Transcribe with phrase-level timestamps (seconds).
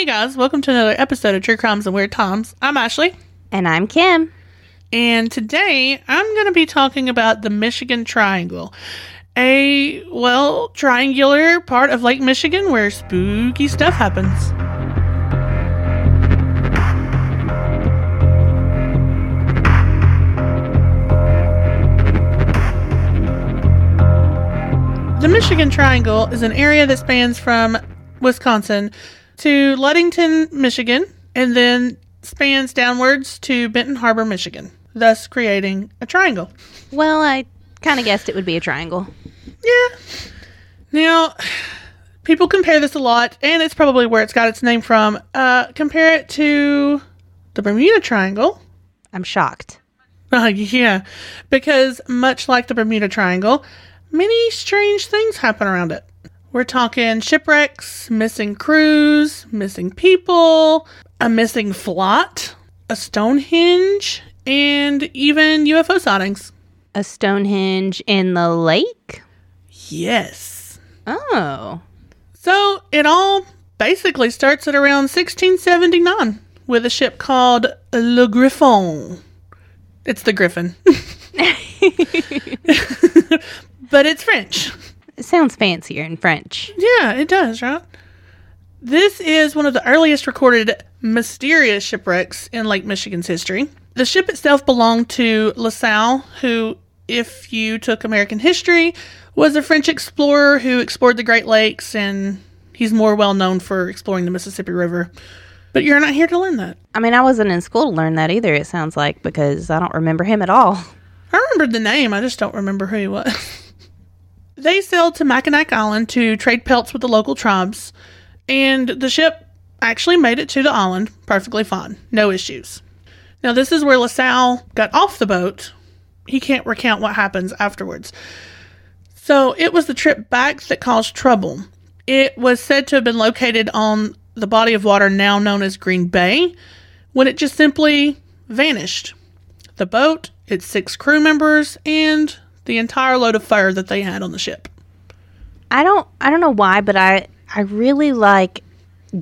[0.00, 2.56] Hey guys, welcome to another episode of True Crimes and Weird Times.
[2.62, 3.14] I'm Ashley,
[3.52, 4.32] And I'm Kim.
[4.94, 8.72] and today I'm going to be talking about the Michigan Triangle,
[9.36, 14.48] a, well, triangular part of Lake Michigan where spooky stuff happens.
[25.20, 27.76] The Michigan Triangle is an area that spans from
[28.22, 28.92] Wisconsin
[29.40, 31.04] to Ludington, Michigan,
[31.34, 36.50] and then spans downwards to Benton Harbor, Michigan, thus creating a triangle.
[36.92, 37.46] Well, I
[37.80, 39.06] kind of guessed it would be a triangle.
[39.64, 39.98] Yeah.
[40.92, 41.34] Now,
[42.24, 45.18] people compare this a lot, and it's probably where it's got its name from.
[45.32, 47.00] Uh, compare it to
[47.54, 48.60] the Bermuda Triangle.
[49.12, 49.80] I'm shocked.
[50.32, 51.02] Uh, yeah,
[51.48, 53.64] because much like the Bermuda Triangle,
[54.12, 56.04] many strange things happen around it.
[56.52, 60.88] We're talking shipwrecks, missing crews, missing people,
[61.20, 62.56] a missing flot,
[62.88, 66.50] a Stonehenge, and even UFO sightings.
[66.92, 69.22] A Stonehenge in the lake?
[69.90, 70.80] Yes.
[71.06, 71.80] Oh.
[72.34, 73.46] So it all
[73.78, 79.20] basically starts at around 1679 with a ship called Le Griffon.
[80.04, 80.74] It's the Griffin.
[83.90, 84.72] but it's French.
[85.20, 86.72] It sounds fancier in French.
[86.78, 87.82] Yeah, it does, right?
[88.80, 93.68] This is one of the earliest recorded mysterious shipwrecks in Lake Michigan's history.
[93.92, 98.94] The ship itself belonged to LaSalle, who, if you took American history,
[99.34, 103.90] was a French explorer who explored the Great Lakes, and he's more well known for
[103.90, 105.10] exploring the Mississippi River.
[105.74, 106.78] But you're not here to learn that.
[106.94, 109.80] I mean, I wasn't in school to learn that either, it sounds like, because I
[109.80, 110.82] don't remember him at all.
[111.30, 113.59] I remembered the name, I just don't remember who he was.
[114.62, 117.92] they sailed to Mackinac Island to trade pelts with the local tribes,
[118.48, 119.46] and the ship
[119.82, 122.82] actually made it to the island perfectly fine, no issues.
[123.42, 125.72] Now, this is where LaSalle got off the boat.
[126.26, 128.12] He can't recount what happens afterwards.
[129.14, 131.64] So, it was the trip back that caused trouble.
[132.06, 135.76] It was said to have been located on the body of water now known as
[135.76, 136.54] Green Bay,
[137.12, 138.16] when it just simply
[138.48, 139.14] vanished
[139.76, 142.38] the boat, its six crew members, and
[142.70, 144.68] the entire load of fur that they had on the ship.
[145.72, 148.62] I don't I don't know why, but I I really like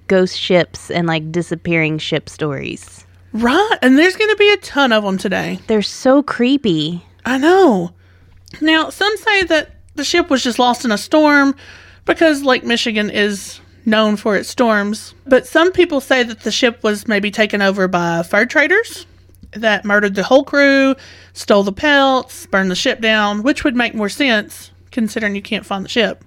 [0.06, 3.06] ghost ships and like disappearing ship stories.
[3.32, 5.60] Right, and there's going to be a ton of them today.
[5.66, 7.02] They're so creepy.
[7.24, 7.92] I know.
[8.60, 11.54] Now, some say that the ship was just lost in a storm
[12.04, 16.82] because Lake Michigan is known for its storms, but some people say that the ship
[16.82, 19.06] was maybe taken over by fur traders
[19.52, 20.94] that murdered the whole crew,
[21.32, 25.66] stole the pelts, burned the ship down, which would make more sense considering you can't
[25.66, 26.24] find the ship.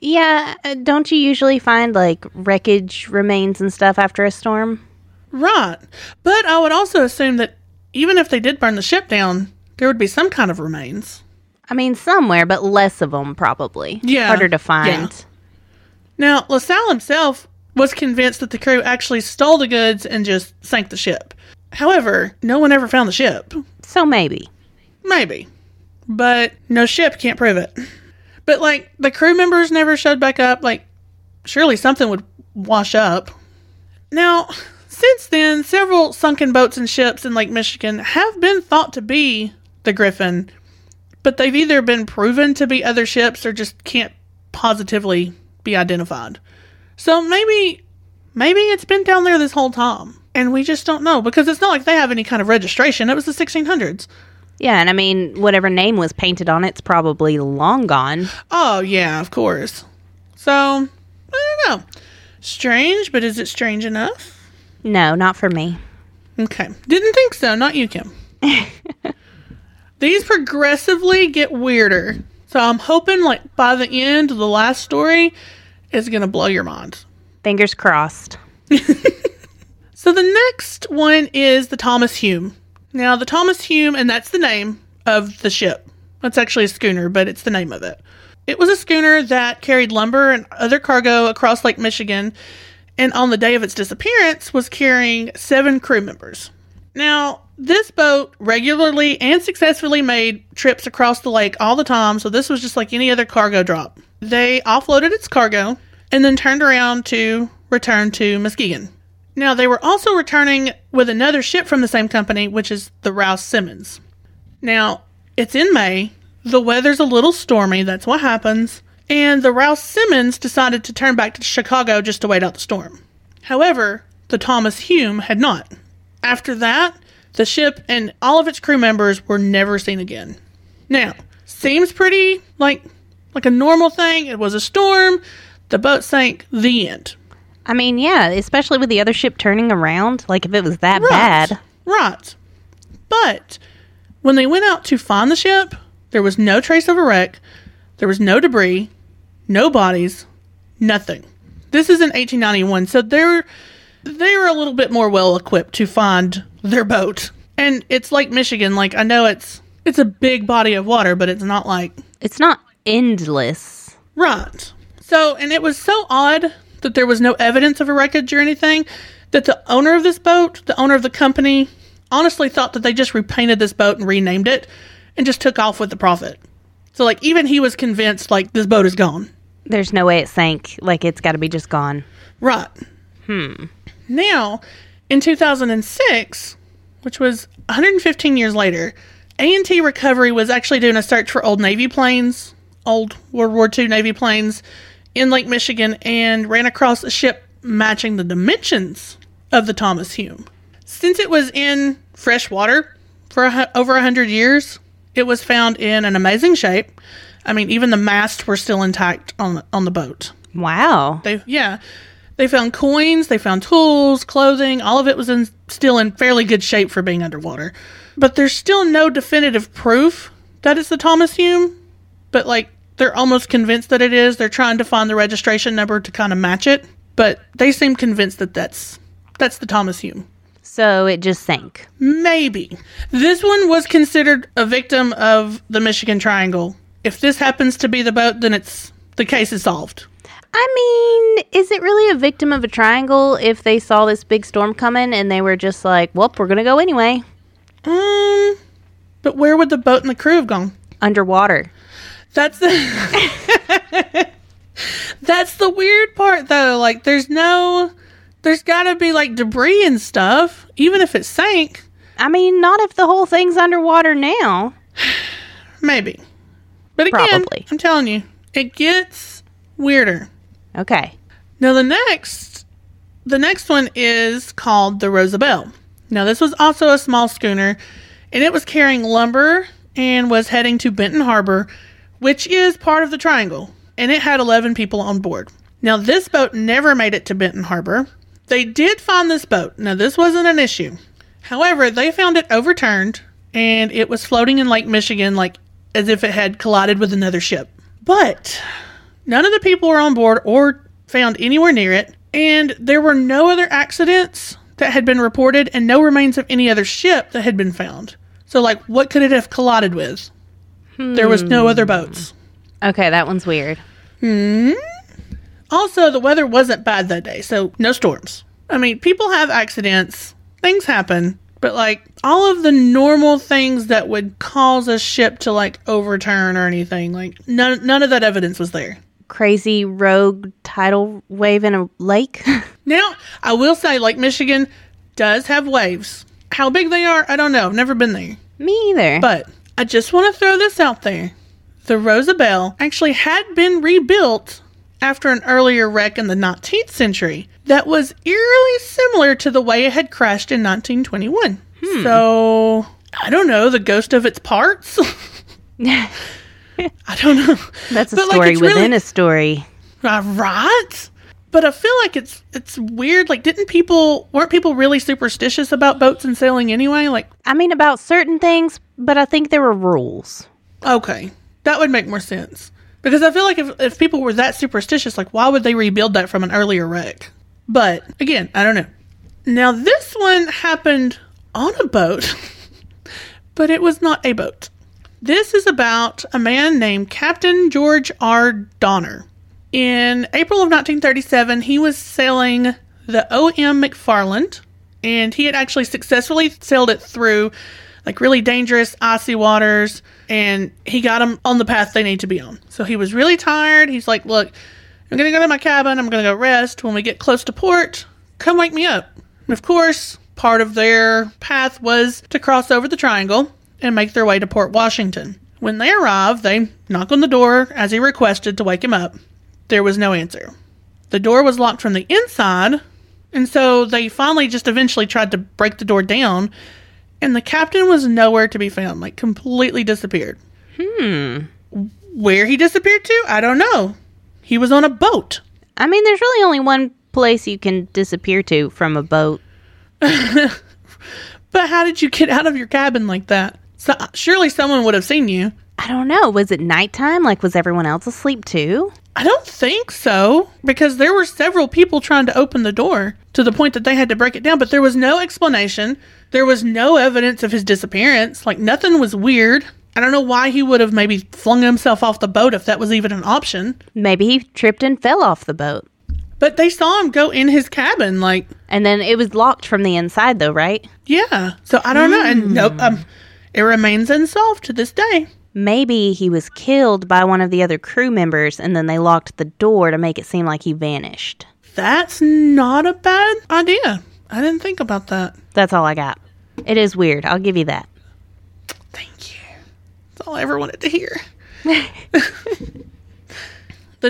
[0.00, 4.86] Yeah, uh, don't you usually find like wreckage remains and stuff after a storm?
[5.30, 5.78] Right.
[6.22, 7.56] But I would also assume that
[7.92, 11.22] even if they did burn the ship down, there would be some kind of remains.
[11.68, 14.00] I mean, somewhere, but less of them probably.
[14.02, 14.58] Yeah, harder to yeah.
[14.58, 15.24] find.
[16.18, 20.90] Now, LaSalle himself was convinced that the crew actually stole the goods and just sank
[20.90, 21.33] the ship.
[21.74, 23.52] However, no one ever found the ship.
[23.82, 24.48] So maybe.
[25.04, 25.48] Maybe.
[26.08, 27.76] But no ship can't prove it.
[28.46, 30.62] But, like, the crew members never showed back up.
[30.62, 30.86] Like,
[31.44, 32.24] surely something would
[32.54, 33.30] wash up.
[34.12, 34.48] Now,
[34.88, 39.52] since then, several sunken boats and ships in Lake Michigan have been thought to be
[39.82, 40.50] the Griffin,
[41.22, 44.12] but they've either been proven to be other ships or just can't
[44.52, 45.32] positively
[45.64, 46.38] be identified.
[46.96, 47.84] So maybe,
[48.34, 51.60] maybe it's been down there this whole time, and we just don't know because it's
[51.60, 53.08] not like they have any kind of registration.
[53.08, 54.06] It was the 1600s.
[54.58, 58.28] Yeah, and I mean, whatever name was painted on it's probably long gone.
[58.50, 59.84] Oh, yeah, of course.
[60.36, 60.86] So, I
[61.66, 61.84] don't know.
[62.40, 64.38] Strange, but is it strange enough?
[64.82, 65.78] No, not for me.
[66.38, 66.68] Okay.
[66.86, 67.54] Didn't think so.
[67.54, 68.12] Not you, Kim.
[69.98, 72.16] These progressively get weirder.
[72.46, 75.32] So I'm hoping, like, by the end of the last story,
[75.90, 77.04] it's going to blow your mind.
[77.42, 78.38] Fingers crossed.
[80.04, 82.54] So the next one is the Thomas Hume.
[82.92, 85.88] Now, the Thomas Hume, and that's the name of the ship.
[86.20, 88.02] That's actually a schooner, but it's the name of it.
[88.46, 92.34] It was a schooner that carried lumber and other cargo across Lake Michigan,
[92.98, 96.50] and on the day of its disappearance was carrying seven crew members.
[96.94, 102.28] Now, this boat regularly and successfully made trips across the lake all the time, so
[102.28, 103.98] this was just like any other cargo drop.
[104.20, 105.78] They offloaded its cargo
[106.12, 108.93] and then turned around to return to Muskegon.
[109.36, 113.12] Now, they were also returning with another ship from the same company, which is the
[113.12, 114.00] Rouse Simmons.
[114.62, 115.02] Now,
[115.36, 116.12] it's in May.
[116.44, 117.82] The weather's a little stormy.
[117.82, 118.82] That's what happens.
[119.08, 122.60] And the Rouse Simmons decided to turn back to Chicago just to wait out the
[122.60, 123.00] storm.
[123.42, 125.72] However, the Thomas Hume had not.
[126.22, 126.96] After that,
[127.34, 130.36] the ship and all of its crew members were never seen again.
[130.88, 131.14] Now,
[131.44, 132.82] seems pretty like
[133.34, 134.26] like a normal thing.
[134.26, 135.20] It was a storm.
[135.68, 136.46] The boat sank.
[136.52, 137.16] The end.
[137.66, 140.24] I mean, yeah, especially with the other ship turning around.
[140.28, 141.10] Like, if it was that Right.
[141.10, 141.58] bad.
[141.84, 142.34] Right.
[143.08, 143.58] But
[144.22, 145.74] when they went out to find the ship,
[146.10, 147.40] there was no trace of a wreck.
[147.98, 148.90] There was no debris,
[149.48, 150.26] no bodies,
[150.80, 151.24] nothing.
[151.70, 153.44] This is in 1891, so they're
[154.04, 157.30] they were a little bit more well equipped to find their boat.
[157.56, 161.28] And it's like Michigan, like I know it's it's a big body of water, but
[161.28, 163.96] it's not like It's not endless.
[164.14, 164.72] Right.
[165.00, 166.52] So, and it was so odd
[166.84, 168.86] that there was no evidence of a wreckage or anything
[169.32, 171.68] that the owner of this boat, the owner of the company,
[172.12, 174.68] honestly thought that they just repainted this boat and renamed it
[175.16, 176.38] and just took off with the profit.
[176.92, 179.28] So, like, even he was convinced, like, this boat is gone.
[179.64, 180.78] There's no way it sank.
[180.80, 182.04] Like, it's got to be just gone.
[182.40, 182.68] Right.
[183.26, 183.64] Hmm.
[184.08, 184.60] Now,
[185.10, 186.56] in 2006,
[187.02, 188.94] which was 115 years later,
[189.40, 192.54] A&T Recovery was actually doing a search for old Navy planes,
[192.86, 194.62] old World War II Navy planes
[195.14, 199.16] in Lake Michigan and ran across a ship matching the dimensions
[199.52, 200.46] of the Thomas Hume.
[200.84, 202.96] Since it was in fresh water
[203.30, 204.78] for a, over 100 years,
[205.14, 207.00] it was found in an amazing shape.
[207.46, 210.32] I mean, even the masts were still intact on the, on the boat.
[210.54, 211.20] Wow.
[211.24, 211.80] They yeah,
[212.36, 214.80] they found coins, they found tools, clothing.
[214.82, 217.72] All of it was in still in fairly good shape for being underwater.
[218.16, 220.30] But there's still no definitive proof
[220.62, 221.76] that it's the Thomas Hume.
[222.30, 224.36] But like they're almost convinced that it is.
[224.36, 226.84] They're trying to find the registration number to kind of match it.
[227.16, 228.98] But they seem convinced that that's
[229.38, 230.26] that's the Thomas Hume.
[230.62, 231.86] So it just sank.
[231.98, 232.76] Maybe.
[233.10, 236.74] This one was considered a victim of the Michigan Triangle.
[237.04, 240.06] If this happens to be the boat, then it's the case is solved.
[240.52, 244.46] I mean, is it really a victim of a triangle if they saw this big
[244.46, 247.22] storm coming and they were just like, well, we're going to go anyway?
[247.84, 248.56] Um,
[249.22, 250.72] but where would the boat and the crew have gone?
[251.02, 251.72] Underwater.
[252.34, 254.28] That's the
[255.22, 256.78] That's the weird part though.
[256.78, 257.92] Like there's no
[258.42, 261.82] there's got to be like debris and stuff even if it sank.
[262.18, 264.74] I mean, not if the whole thing's underwater now.
[265.80, 266.20] Maybe.
[266.96, 267.66] But again, Probably.
[267.70, 268.22] I'm telling you,
[268.52, 269.42] it gets
[269.76, 270.28] weirder.
[270.76, 271.14] Okay.
[271.60, 272.66] Now the next
[273.24, 275.72] the next one is called the Rosabelle.
[276.10, 277.76] Now this was also a small schooner
[278.32, 281.68] and it was carrying lumber and was heading to Benton Harbor,
[282.24, 285.50] which is part of the triangle, and it had 11 people on board.
[285.82, 288.08] Now this boat never made it to Benton Harbor.
[288.46, 289.78] They did find this boat.
[289.78, 290.96] Now this wasn't an issue.
[291.42, 293.20] However, they found it overturned
[293.52, 295.58] and it was floating in Lake Michigan like
[295.94, 297.68] as if it had collided with another ship.
[298.02, 298.60] But
[299.26, 303.14] None of the people were on board or found anywhere near it, and there were
[303.14, 307.42] no other accidents that had been reported and no remains of any other ship that
[307.42, 308.16] had been found.
[308.46, 310.30] So, like, what could it have collided with?
[310.98, 311.88] There was no other hmm.
[311.88, 312.34] boats.
[312.82, 313.78] Okay, that one's weird.
[314.20, 314.72] Hmm?
[315.70, 318.44] Also, the weather wasn't bad that day, so no storms.
[318.70, 324.08] I mean, people have accidents, things happen, but like all of the normal things that
[324.08, 328.58] would cause a ship to like overturn or anything, like none, none of that evidence
[328.58, 328.98] was there.
[329.28, 332.46] Crazy rogue tidal wave in a lake.
[332.86, 334.66] Now, I will say, Lake Michigan
[335.16, 336.26] does have waves.
[336.52, 337.66] How big they are, I don't know.
[337.66, 338.36] I've never been there.
[338.58, 339.20] Me either.
[339.20, 341.32] But I just want to throw this out there.
[341.86, 344.62] The Rosabelle actually had been rebuilt
[345.02, 349.84] after an earlier wreck in the 19th century that was eerily similar to the way
[349.84, 351.60] it had crashed in 1921.
[352.02, 352.86] So,
[353.20, 354.98] I don't know, the ghost of its parts?
[355.78, 356.08] I
[357.20, 357.56] don't know.
[357.90, 359.66] That's a But, story it's within really- a story.
[360.02, 361.10] Uh, right?
[361.54, 363.28] But I feel like it's it's weird.
[363.28, 367.06] Like, didn't people weren't people really superstitious about boats and sailing anyway?
[367.06, 370.48] Like, I mean, about certain things, but I think there were rules.
[370.84, 371.30] okay,
[371.62, 375.16] that would make more sense because I feel like if if people were that superstitious,
[375.16, 377.30] like, why would they rebuild that from an earlier wreck?
[377.68, 378.86] But again, I don't know.
[379.46, 381.20] Now this one happened
[381.54, 382.34] on a boat,
[383.54, 384.70] but it was not a boat.
[385.22, 388.54] This is about a man named Captain George R.
[388.80, 389.28] Donner.
[389.74, 392.76] In April of 1937, he was sailing
[393.08, 393.82] the O.M.
[393.82, 394.60] McFarland,
[395.02, 397.50] and he had actually successfully sailed it through
[398.06, 402.28] like really dangerous icy waters, and he got them on the path they need to
[402.28, 402.60] be on.
[402.68, 403.88] So he was really tired.
[403.88, 404.52] He's like, Look,
[405.10, 405.98] I'm to go to my cabin.
[405.98, 406.84] I'm to go rest.
[406.84, 408.06] When we get close to port,
[408.38, 409.18] come wake me up.
[409.48, 413.50] And of course, part of their path was to cross over the triangle
[413.82, 415.40] and make their way to Port Washington.
[415.58, 419.16] When they arrive, they knock on the door as he requested to wake him up.
[419.68, 420.52] There was no answer.
[421.10, 422.80] The door was locked from the inside,
[423.32, 426.50] And so they finally just eventually tried to break the door down,
[427.20, 430.38] and the captain was nowhere to be found, like completely disappeared.
[430.80, 431.38] Hmm.
[432.14, 433.96] Where he disappeared to, I don't know.
[434.42, 435.40] He was on a boat.
[435.76, 439.40] I mean, there's really only one place you can disappear to from a boat.
[441.54, 443.60] But how did you get out of your cabin like that?
[443.76, 445.52] So, surely someone would have seen you.
[445.78, 446.28] I don't know.
[446.30, 447.22] Was it nighttime?
[447.22, 448.92] Like, was everyone else asleep too?
[449.16, 453.44] I don't think so, because there were several people trying to open the door to
[453.44, 455.96] the point that they had to break it down, but there was no explanation.
[456.32, 458.44] There was no evidence of his disappearance.
[458.44, 459.64] Like, nothing was weird.
[459.94, 462.80] I don't know why he would have maybe flung himself off the boat if that
[462.80, 463.80] was even an option.
[463.94, 465.86] Maybe he tripped and fell off the boat.
[466.40, 469.84] But they saw him go in his cabin, like, And then it was locked from
[469.84, 470.84] the inside, though, right?
[471.06, 471.52] yeah.
[471.62, 472.24] So I don't know.
[472.24, 473.04] And nope, um,
[473.54, 475.28] it remains unsolved to this day.
[475.54, 479.36] Maybe he was killed by one of the other crew members and then they locked
[479.36, 481.46] the door to make it seem like he vanished.
[481.76, 484.02] That's not a bad idea.
[484.30, 485.36] I didn't think about that.
[485.52, 486.18] That's all I got.
[486.66, 487.24] It is weird.
[487.24, 487.88] I'll give you that.
[488.92, 489.40] Thank you.
[490.14, 491.20] That's all I ever wanted to hear.
[491.64, 492.84] the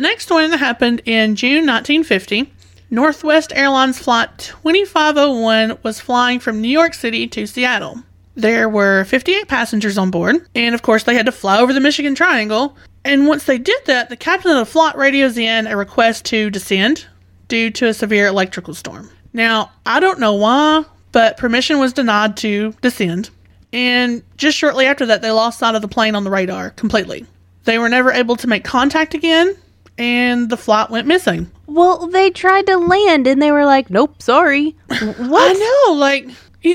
[0.00, 2.50] next one happened in June 1950.
[2.90, 8.02] Northwest Airlines Flight 2501 was flying from New York City to Seattle.
[8.36, 11.80] There were 58 passengers on board, and of course, they had to fly over the
[11.80, 12.76] Michigan Triangle.
[13.04, 16.50] And once they did that, the captain of the flight radios in a request to
[16.50, 17.06] descend
[17.48, 19.10] due to a severe electrical storm.
[19.32, 23.30] Now, I don't know why, but permission was denied to descend.
[23.72, 27.26] And just shortly after that, they lost sight of the plane on the radar completely.
[27.64, 29.56] They were never able to make contact again,
[29.98, 31.50] and the flight went missing.
[31.66, 34.76] Well, they tried to land and they were like, nope, sorry.
[34.88, 35.56] What?
[35.56, 36.28] I know, like,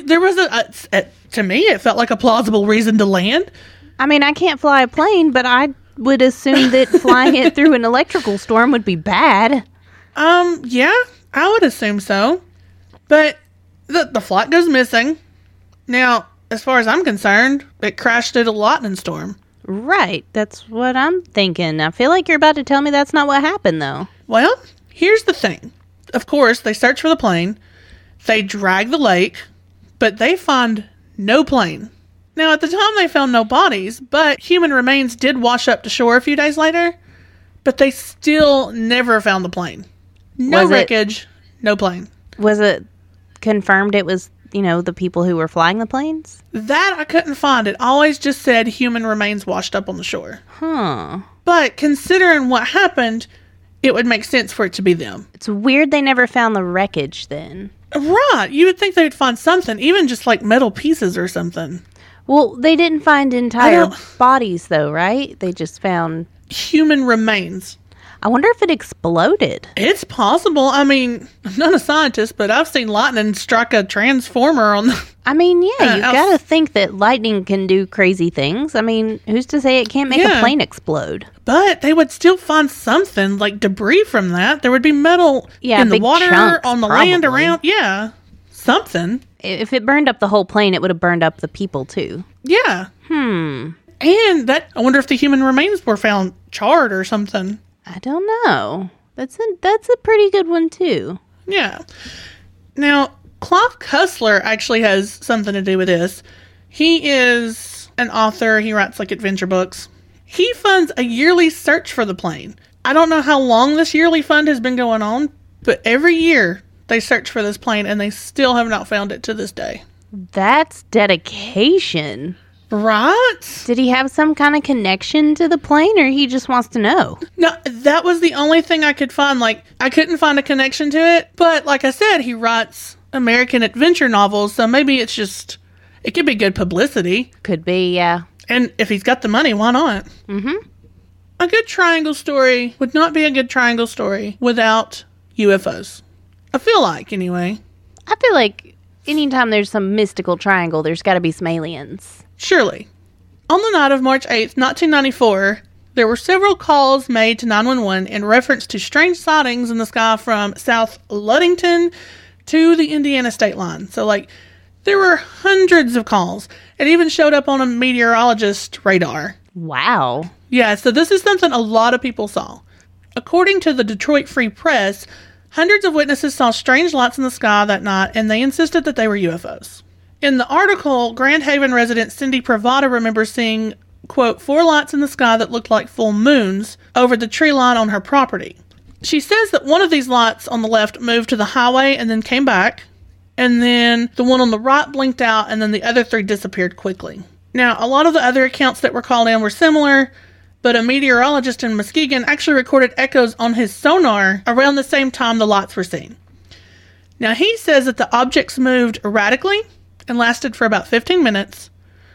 [0.05, 3.51] there was a, a, a- to me, it felt like a plausible reason to land.
[3.99, 7.73] I mean, I can't fly a plane, but I would assume that flying it through
[7.73, 9.67] an electrical storm would be bad.
[10.15, 10.95] Um, yeah,
[11.33, 12.41] I would assume so.
[13.07, 13.37] But
[13.87, 15.17] the, the flight goes missing.
[15.87, 19.35] Now, as far as I'm concerned, it crashed at a lightning storm.
[19.65, 20.25] Right.
[20.33, 21.79] That's what I'm thinking.
[21.79, 24.07] I feel like you're about to tell me that's not what happened, though.
[24.27, 24.59] Well,
[24.89, 25.71] here's the thing.
[26.13, 27.59] Of course, they search for the plane,
[28.25, 29.37] they drag the lake,
[29.99, 30.88] but they find
[31.19, 31.89] no plane.
[32.35, 35.89] Now, at the time, they found no bodies, but human remains did wash up to
[35.89, 36.95] shore a few days later,
[37.65, 39.85] but they still never found the plane.
[40.37, 41.27] No Was it- wreckage,
[41.61, 42.07] no plane.
[42.37, 42.85] Was it
[43.41, 46.41] confirmed it was, you know, the people who were flying the planes?
[46.53, 47.67] That I couldn't find.
[47.67, 50.39] It always just said human remains washed up on the shore.
[50.47, 51.19] Huh.
[51.43, 53.27] But considering what happened,
[53.83, 55.27] it would make sense for it to be them.
[55.33, 57.69] It's weird they never found the wreckage then.
[57.95, 58.49] Right.
[58.51, 61.81] You would think they'd find something, even just like metal pieces or something.
[62.27, 65.39] Well, they didn't find entire bodies, though, right?
[65.39, 66.27] They just found.
[66.49, 67.78] Human remains.
[68.21, 69.67] I wonder if it exploded.
[69.77, 70.67] It's possible.
[70.67, 75.09] I mean, I'm not a scientist, but I've seen lightning strike a transformer on the.
[75.25, 78.75] I mean, yeah, Uh, you else- gotta think that lightning can do crazy things.
[78.75, 80.37] I mean, who's to say it can't make Yeah.
[80.37, 81.25] a plane explode?
[81.45, 84.61] But they would still find something like debris from that.
[84.63, 87.61] There would be metal Yeah, in the water, chunks, on the land around.
[87.63, 88.11] Yeah.
[88.51, 89.21] Something.
[89.39, 92.23] If it burned up the whole plane, it would have burned up the people too.
[92.43, 92.87] Yeah.
[93.07, 93.69] Hmm.
[94.01, 97.59] And that, I wonder if the human remains were found charred or something.
[97.89, 98.89] I don't know.
[99.15, 101.19] That's a that's a pretty good one too.
[101.47, 101.79] Yeah.
[102.77, 106.23] Now, Clive Cussler actually has something to do with this.
[106.69, 109.89] He is an author, he writes like adventure books.
[110.23, 112.55] He funds a yearly search for the plane.
[112.85, 116.61] I don't know how long this yearly fund has been going on, but every year
[116.87, 119.83] they search for this plane and they still have not found it to this day.
[120.13, 122.37] That's dedication.
[122.71, 123.63] Right?
[123.65, 126.79] Did he have some kind of connection to the plane, or he just wants to
[126.79, 127.19] know?
[127.37, 129.39] No, that was the only thing I could find.
[129.39, 131.29] Like, I couldn't find a connection to it.
[131.35, 135.57] But like I said, he writes American adventure novels, so maybe it's just,
[136.03, 137.31] it could be good publicity.
[137.43, 138.21] Could be, yeah.
[138.47, 140.05] And if he's got the money, why not?
[140.27, 140.67] Mm-hmm.
[141.39, 145.05] A good triangle story would not be a good triangle story without
[145.37, 146.01] UFOs.
[146.53, 147.59] I feel like, anyway.
[148.07, 148.75] I feel like
[149.07, 152.25] anytime there's some mystical triangle, there's got to be some aliens.
[152.39, 152.87] Surely.
[153.49, 155.59] On the night of March 8th, 1994,
[155.95, 160.15] there were several calls made to 911 in reference to strange sightings in the sky
[160.15, 161.91] from South Ludington
[162.45, 163.89] to the Indiana state line.
[163.89, 164.29] So, like,
[164.85, 166.47] there were hundreds of calls.
[166.77, 169.35] It even showed up on a meteorologist radar.
[169.53, 170.31] Wow.
[170.49, 172.61] Yeah, so this is something a lot of people saw.
[173.17, 175.05] According to the Detroit Free Press,
[175.49, 178.95] hundreds of witnesses saw strange lights in the sky that night and they insisted that
[178.95, 179.83] they were UFOs.
[180.21, 183.73] In the article, Grand Haven resident Cindy Pravada remembers seeing,
[184.09, 187.77] quote, four lights in the sky that looked like full moons over the tree line
[187.77, 188.57] on her property.
[189.01, 192.09] She says that one of these lights on the left moved to the highway and
[192.09, 192.83] then came back,
[193.37, 196.75] and then the one on the right blinked out, and then the other three disappeared
[196.75, 197.23] quickly.
[197.53, 200.11] Now, a lot of the other accounts that were called in were similar,
[200.61, 205.37] but a meteorologist in Muskegon actually recorded echoes on his sonar around the same time
[205.37, 206.17] the lights were seen.
[207.21, 209.61] Now, he says that the objects moved erratically
[210.09, 211.69] and lasted for about 15 minutes,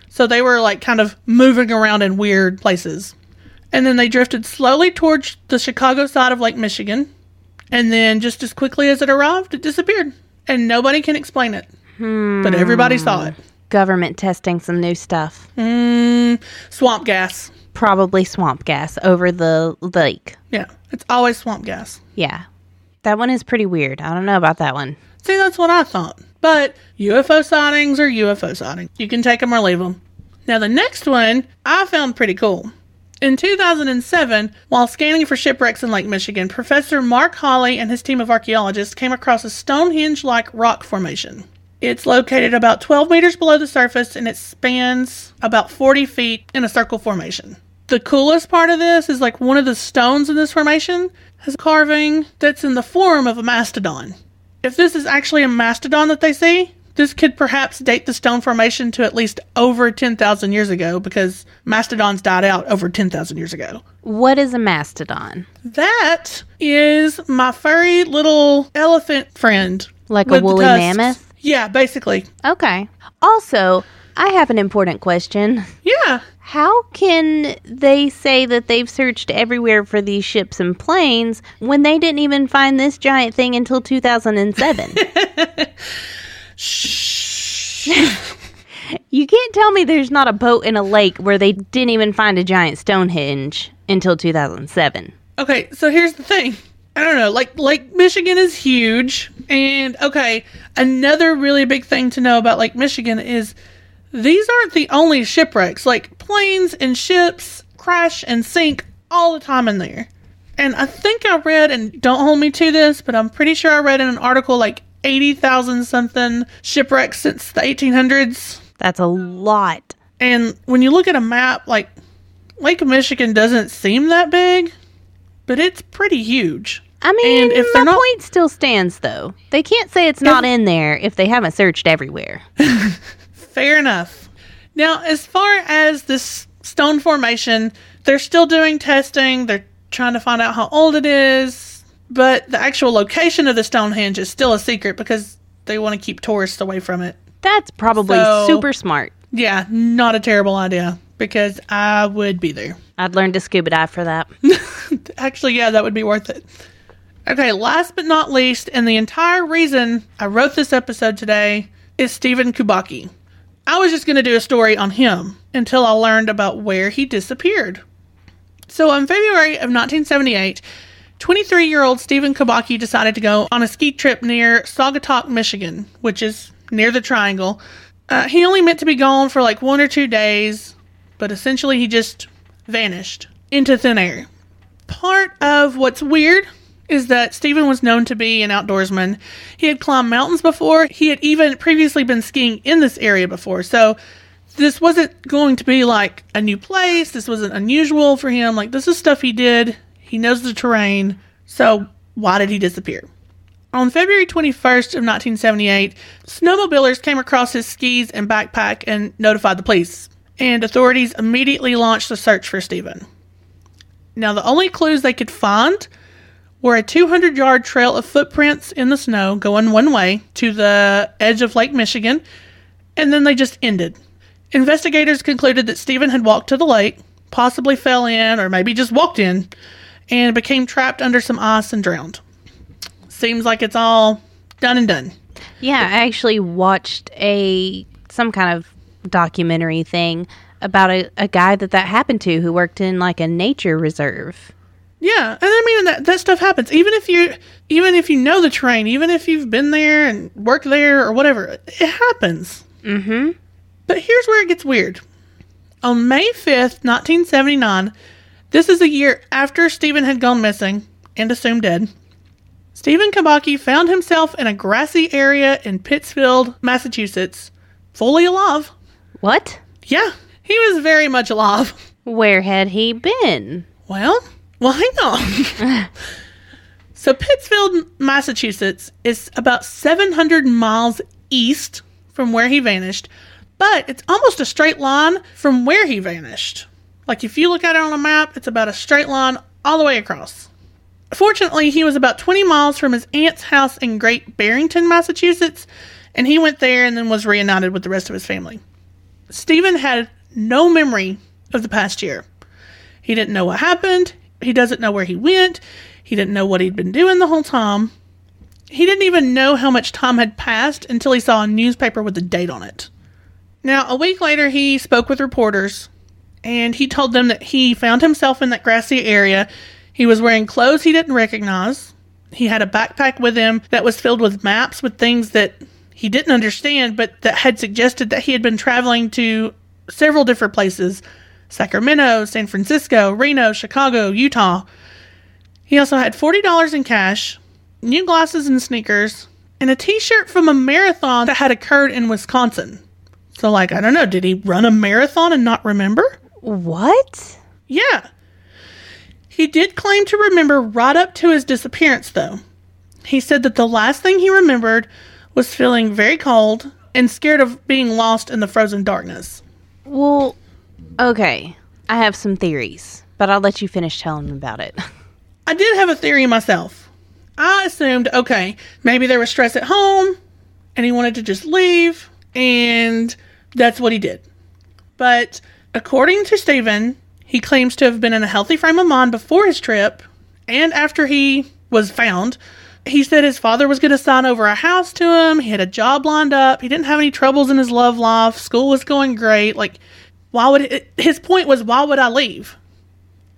[0.09, 3.15] so they were like kind of moving around in weird places.
[3.73, 7.13] And then they drifted slowly towards the Chicago side of Lake Michigan,
[7.71, 10.13] and then just as quickly as it arrived, it disappeared.
[10.47, 11.67] And nobody can explain it.
[11.99, 13.35] But everybody saw it.
[13.71, 15.49] Government testing some new stuff.
[15.57, 17.51] Mm, swamp gas.
[17.73, 20.37] Probably swamp gas over the lake.
[20.51, 22.01] Yeah, it's always swamp gas.
[22.15, 22.45] Yeah.
[23.03, 24.01] That one is pretty weird.
[24.01, 24.97] I don't know about that one.
[25.25, 26.21] See, that's what I thought.
[26.43, 28.91] But UFO sightings are UFO sightings.
[28.99, 30.03] You can take them or leave them.
[30.47, 32.71] Now, the next one I found pretty cool.
[33.23, 38.21] In 2007, while scanning for shipwrecks in Lake Michigan, Professor Mark Holley and his team
[38.21, 41.45] of archaeologists came across a Stonehenge like rock formation.
[41.81, 46.65] It's located about 12 meters below the surface and it spans about 40 feet in
[46.65, 47.57] a circle formation.
[47.87, 51.55] The coolest part of this is like one of the stones in this formation has
[51.55, 54.15] a carving that's in the form of a mastodon.
[54.65, 58.41] If this is actually a mastodon that they see, this could perhaps date the stone
[58.41, 63.53] formation to at least over 10,000 years ago because mastodons died out over 10,000 years
[63.53, 63.83] ago.
[64.01, 65.47] What is a mastodon?
[65.67, 69.87] That is my furry little elephant friend.
[70.09, 71.31] Like a woolly mammoth?
[71.41, 72.25] Yeah, basically.
[72.43, 72.89] Okay.
[73.21, 73.85] Also,
[74.17, 75.65] I have an important question.
[75.83, 76.21] Yeah.
[76.39, 81.99] How can they say that they've searched everywhere for these ships and planes when they
[81.99, 84.95] didn't even find this giant thing until 2007?
[86.57, 87.89] Shh.
[89.11, 92.13] you can't tell me there's not a boat in a lake where they didn't even
[92.13, 95.13] find a giant Stonehenge until 2007.
[95.39, 96.55] Okay, so here's the thing.
[96.97, 100.45] I don't know, like Lake Michigan is huge, and okay,
[100.77, 103.55] another really big thing to know about Lake Michigan is
[104.15, 105.85] these aren't the only shipwrecks.
[105.85, 110.09] Like planes and ships crash and sink all the time in there.
[110.57, 113.73] And I think I read, and don't hold me to this, but I'm pretty sure
[113.73, 118.61] I read in an article like 80,000 something shipwrecks since the 1800s.
[118.79, 119.95] That's a lot.
[120.21, 121.91] And when you look at a map, like
[122.61, 124.73] Lake Michigan doesn't seem that big,
[125.47, 126.83] but it's pretty huge.
[127.03, 129.35] I mean, And if my not- point still stands, though.
[129.51, 132.41] They can't say it's not in there if they haven't searched everywhere.
[133.55, 134.29] Fair enough.
[134.75, 137.73] Now, as far as this stone formation,
[138.05, 139.47] they're still doing testing.
[139.47, 143.63] They're trying to find out how old it is, but the actual location of the
[143.65, 145.37] Stonehenge is still a secret because
[145.67, 147.17] they want to keep tourists away from it.
[147.43, 149.13] That's probably So- super smart.
[149.31, 152.77] Yeah, not a terrible idea because I would be there.
[152.99, 154.29] I'd learn to scuba dive for that.
[155.17, 156.45] Actually, yeah, that would be worth it.
[157.27, 162.13] Okay, last but not least, and the entire reason I wrote this episode today is
[162.13, 163.09] Stephen Kubacki.
[163.67, 166.91] I was just going to do a story on him until I learned about where
[166.91, 167.83] he disappeared.
[168.69, 170.61] So, in February of 1978,
[171.19, 175.87] 23 year old Stephen Kubacki decided to go on a ski trip near Saugatuck, Michigan,
[176.01, 177.61] which is near the Triangle.
[178.09, 180.75] Uh, he only meant to be gone for like one or two days,
[181.19, 182.29] but essentially he just
[182.67, 184.27] vanished into thin air.
[184.87, 186.47] Part of what's weird
[186.89, 189.19] is that Stephen was known to be an outdoorsman.
[189.57, 190.87] He had climbed mountains before.
[190.87, 193.63] He had even previously been skiing in this area before.
[193.63, 193.97] So
[194.57, 197.11] this wasn't going to be like a new place.
[197.11, 198.55] This wasn't unusual for him.
[198.55, 199.77] Like this is stuff he did.
[199.99, 201.19] He knows the terrain.
[201.47, 203.09] So why did he disappear?
[203.73, 209.65] On February 21st of 1978, snowmobilers came across his skis and backpack and notified the
[209.65, 213.05] police, and authorities immediately launched a search for Stephen.
[214.15, 215.89] Now, the only clues they could find
[216.65, 221.13] were a 200 yard trail of footprints in the snow going one way to the
[221.21, 222.23] edge of Lake Michigan,
[222.97, 223.99] and then they just ended.
[224.51, 226.97] Investigators concluded that Stephen had walked to the lake,
[227.31, 229.47] possibly fell in, or maybe just walked in,
[230.09, 232.21] and became trapped under some ice and drowned.
[233.11, 234.23] Seems like it's all
[234.61, 235.13] done and done.
[235.61, 238.67] Yeah, I actually watched a some kind of
[239.11, 240.27] documentary thing
[240.63, 244.55] about a, a guy that that happened to who worked in like a nature reserve.
[245.05, 246.73] Yeah, and I mean that that stuff happens.
[246.73, 247.35] Even if you
[247.69, 251.13] even if you know the terrain, even if you've been there and worked there or
[251.13, 252.65] whatever, it happens.
[252.83, 253.33] Mm-hmm.
[253.87, 255.01] But here's where it gets weird.
[255.83, 257.93] On May 5th, 1979,
[258.49, 260.89] this is a year after Stephen had gone missing
[261.19, 261.91] and assumed dead.
[262.73, 267.51] Stephen Kubacki found himself in a grassy area in Pittsfield, Massachusetts,
[267.93, 268.71] fully alive.
[269.21, 269.61] What?
[269.85, 270.13] Yeah,
[270.43, 271.75] he was very much alive.
[272.05, 273.67] Where had he been?
[273.87, 274.19] Well,
[274.65, 275.89] well, hang on.
[276.95, 281.83] So Pittsfield, Massachusetts is about 700 miles east
[282.15, 283.11] from where he vanished,
[283.59, 286.67] but it's almost a straight line from where he vanished.
[287.07, 289.77] Like if you look at it on a map, it's about a straight line all
[289.77, 290.49] the way across.
[291.13, 295.67] Fortunately, he was about 20 miles from his aunt's house in Great Barrington, Massachusetts,
[296.15, 298.61] and he went there and then was reunited with the rest of his family.
[299.29, 301.19] Stephen had no memory
[301.53, 302.25] of the past year.
[303.03, 304.15] He didn't know what happened.
[304.45, 305.61] He doesn't know where he went.
[306.03, 307.91] He didn't know what he'd been doing the whole time.
[308.71, 312.17] He didn't even know how much time had passed until he saw a newspaper with
[312.19, 312.89] a date on it.
[313.63, 315.89] Now, a week later, he spoke with reporters
[316.43, 319.49] and he told them that he found himself in that grassy area.
[319.93, 321.95] He was wearing clothes he didn't recognize.
[322.33, 325.55] He had a backpack with him that was filled with maps with things that
[325.95, 329.55] he didn't understand, but that had suggested that he had been traveling to
[329.89, 331.03] several different places
[331.55, 334.65] Sacramento, San Francisco, Reno, Chicago, Utah.
[335.63, 337.39] He also had $40 in cash,
[337.81, 339.29] new glasses and sneakers,
[339.61, 342.81] and a t shirt from a marathon that had occurred in Wisconsin.
[343.39, 346.19] So, like, I don't know, did he run a marathon and not remember?
[346.41, 347.39] What?
[347.69, 348.09] Yeah.
[349.29, 352.41] He did claim to remember right up to his disappearance, though.
[353.07, 354.89] He said that the last thing he remembered
[355.37, 359.41] was feeling very cold and scared of being lost in the frozen darkness.
[359.85, 360.35] Well,
[360.99, 361.57] okay.
[361.89, 364.79] I have some theories, but I'll let you finish telling me about it.
[365.47, 366.89] I did have a theory myself.
[367.37, 370.17] I assumed, okay, maybe there was stress at home
[370.77, 373.15] and he wanted to just leave, and
[373.55, 374.21] that's what he did.
[374.97, 375.41] But
[375.75, 379.47] according to Stephen, he claims to have been in a healthy frame of mind before
[379.47, 380.03] his trip
[380.49, 382.39] and after he was found.
[382.87, 385.39] He said his father was going to sign over a house to him.
[385.39, 386.61] He had a job lined up.
[386.61, 388.37] He didn't have any troubles in his love life.
[388.37, 389.57] School was going great.
[389.57, 389.79] Like,
[390.35, 392.57] why would it, his point was, why would I leave?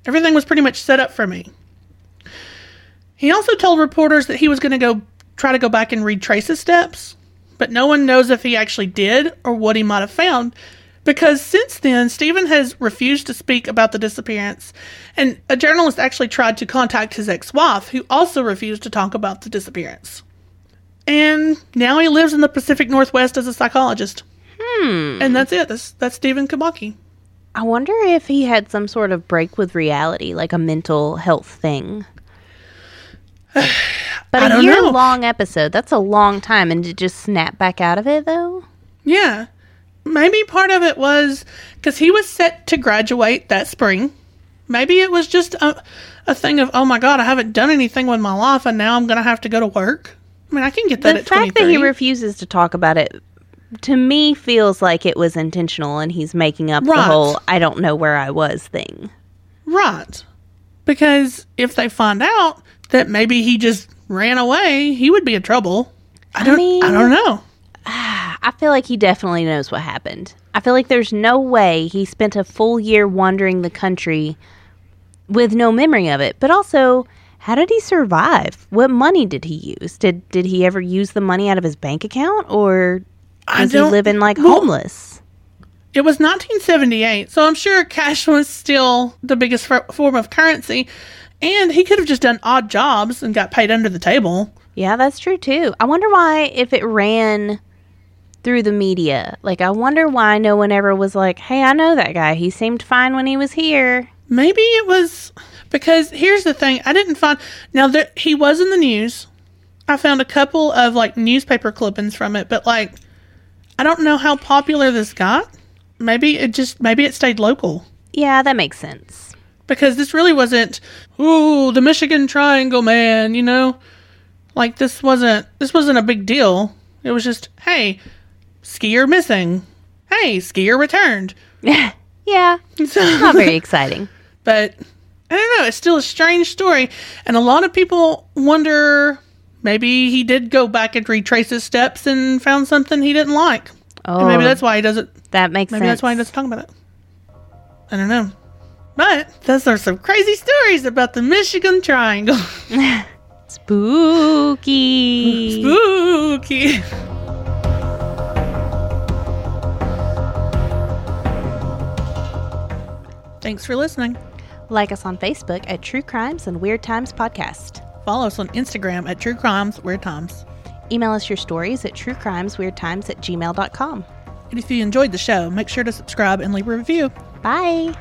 [0.07, 1.51] Everything was pretty much set up for me.
[3.17, 5.03] He also told reporters that he was going to go
[5.37, 7.17] try to go back and retrace his steps,
[7.59, 10.55] but no one knows if he actually did or what he might have found
[11.07, 14.73] because since then, Stephen has refused to speak about the disappearance,
[15.17, 19.15] and a journalist actually tried to contact his ex wife, who also refused to talk
[19.15, 20.25] about the disappearance.
[21.07, 24.25] And now he lives in the Pacific Northwest as a psychologist.
[24.79, 25.23] Hmm.
[25.23, 25.69] And that's it.
[25.69, 26.95] That's, that's Stephen Kubacki.
[27.55, 31.47] I wonder if he had some sort of break with reality, like a mental health
[31.47, 32.05] thing.
[34.33, 34.91] But a year know.
[34.91, 36.71] long episode, that's a long time.
[36.71, 38.65] And to just snap back out of it, though?
[39.05, 39.47] Yeah.
[40.05, 41.45] Maybe part of it was
[41.77, 44.13] because he was set to graduate that spring.
[44.69, 45.83] Maybe it was just a,
[46.27, 48.97] a thing of, oh my God, I haven't done anything with my life and now
[48.97, 50.17] I'm going to have to go to work.
[50.51, 53.23] I mean, I can get that the fact that he refuses to talk about it
[53.83, 57.81] to me feels like it was intentional and he's making up the whole I don't
[57.81, 59.11] know where I was thing.
[59.67, 60.25] right.
[60.85, 65.43] Because if they find out that maybe he just ran away, he would be in
[65.43, 65.93] trouble.
[66.35, 67.43] I don't, I, mean- don't know.
[67.87, 70.35] I feel like he definitely knows what happened.
[70.55, 74.37] I feel like there's no way he spent a full year wandering the country
[75.29, 76.37] with no memory of it.
[76.39, 77.07] But also,
[77.39, 78.67] how did he survive?
[78.71, 79.99] What money did he use?
[79.99, 83.05] Did did he ever use the money out of his bank account or I
[83.49, 85.23] was he living like well, homeless?
[85.95, 90.89] It was 1978, so I'm sure cash was still the biggest f- form of currency.
[91.41, 94.53] And he could have just done odd jobs and got paid under the table.
[94.75, 95.75] Yeah, that's true too.
[95.81, 97.61] I wonder why if it ran
[98.43, 99.37] through the media.
[99.43, 102.35] Like I wonder why no one ever was like, "Hey, I know that guy.
[102.35, 105.33] He seemed fine when he was here." Maybe it was
[105.71, 107.39] because here's the thing: I didn't find
[107.73, 109.27] now that he was in the news.
[109.89, 112.95] I found a couple of like newspaper clippings from it, but like
[113.79, 115.49] I don't know how popular this got.
[115.99, 119.35] Maybe it just maybe it stayed local Yeah, that makes sense.
[119.67, 120.81] because this really wasn't
[121.21, 123.79] ooh the Michigan Triangle man, you know.
[124.55, 126.75] Like this wasn't this wasn't a big deal.
[127.03, 127.99] It was just hey,
[128.63, 129.67] skier missing.
[130.11, 131.35] Hey, skier returned.
[131.63, 131.93] yeah,
[132.27, 132.59] Yeah.
[132.87, 134.09] So- not very exciting.
[134.45, 134.75] but
[135.31, 135.67] I don't know.
[135.67, 136.89] It's still a strange story,
[137.27, 139.19] and a lot of people wonder
[139.67, 143.71] maybe he did go back and retrace his steps and found something he didn't like.
[144.07, 144.47] Oh, And maybe oh.
[144.47, 145.11] that's why he doesn't.
[145.33, 145.91] that makes Maybe sense.
[145.91, 146.71] that's why he doesn't talk about it.
[147.91, 148.31] I don't know.
[148.95, 152.37] But those are some crazy stories about the Michigan Triangle.
[153.49, 155.61] Spooky.
[155.61, 156.81] Spooky.
[163.41, 164.17] Thanks for listening.
[164.71, 167.86] like us on Facebook at True Crimes and Weird Times Podcast.
[168.07, 170.47] Follow us on Instagram at True Crimes Weird Times.
[170.93, 174.05] Email us your stories at truecrimesweirdtimes at gmail.com.
[174.51, 177.11] And if you enjoyed the show, make sure to subscribe and leave a review.
[177.43, 177.95] Bye.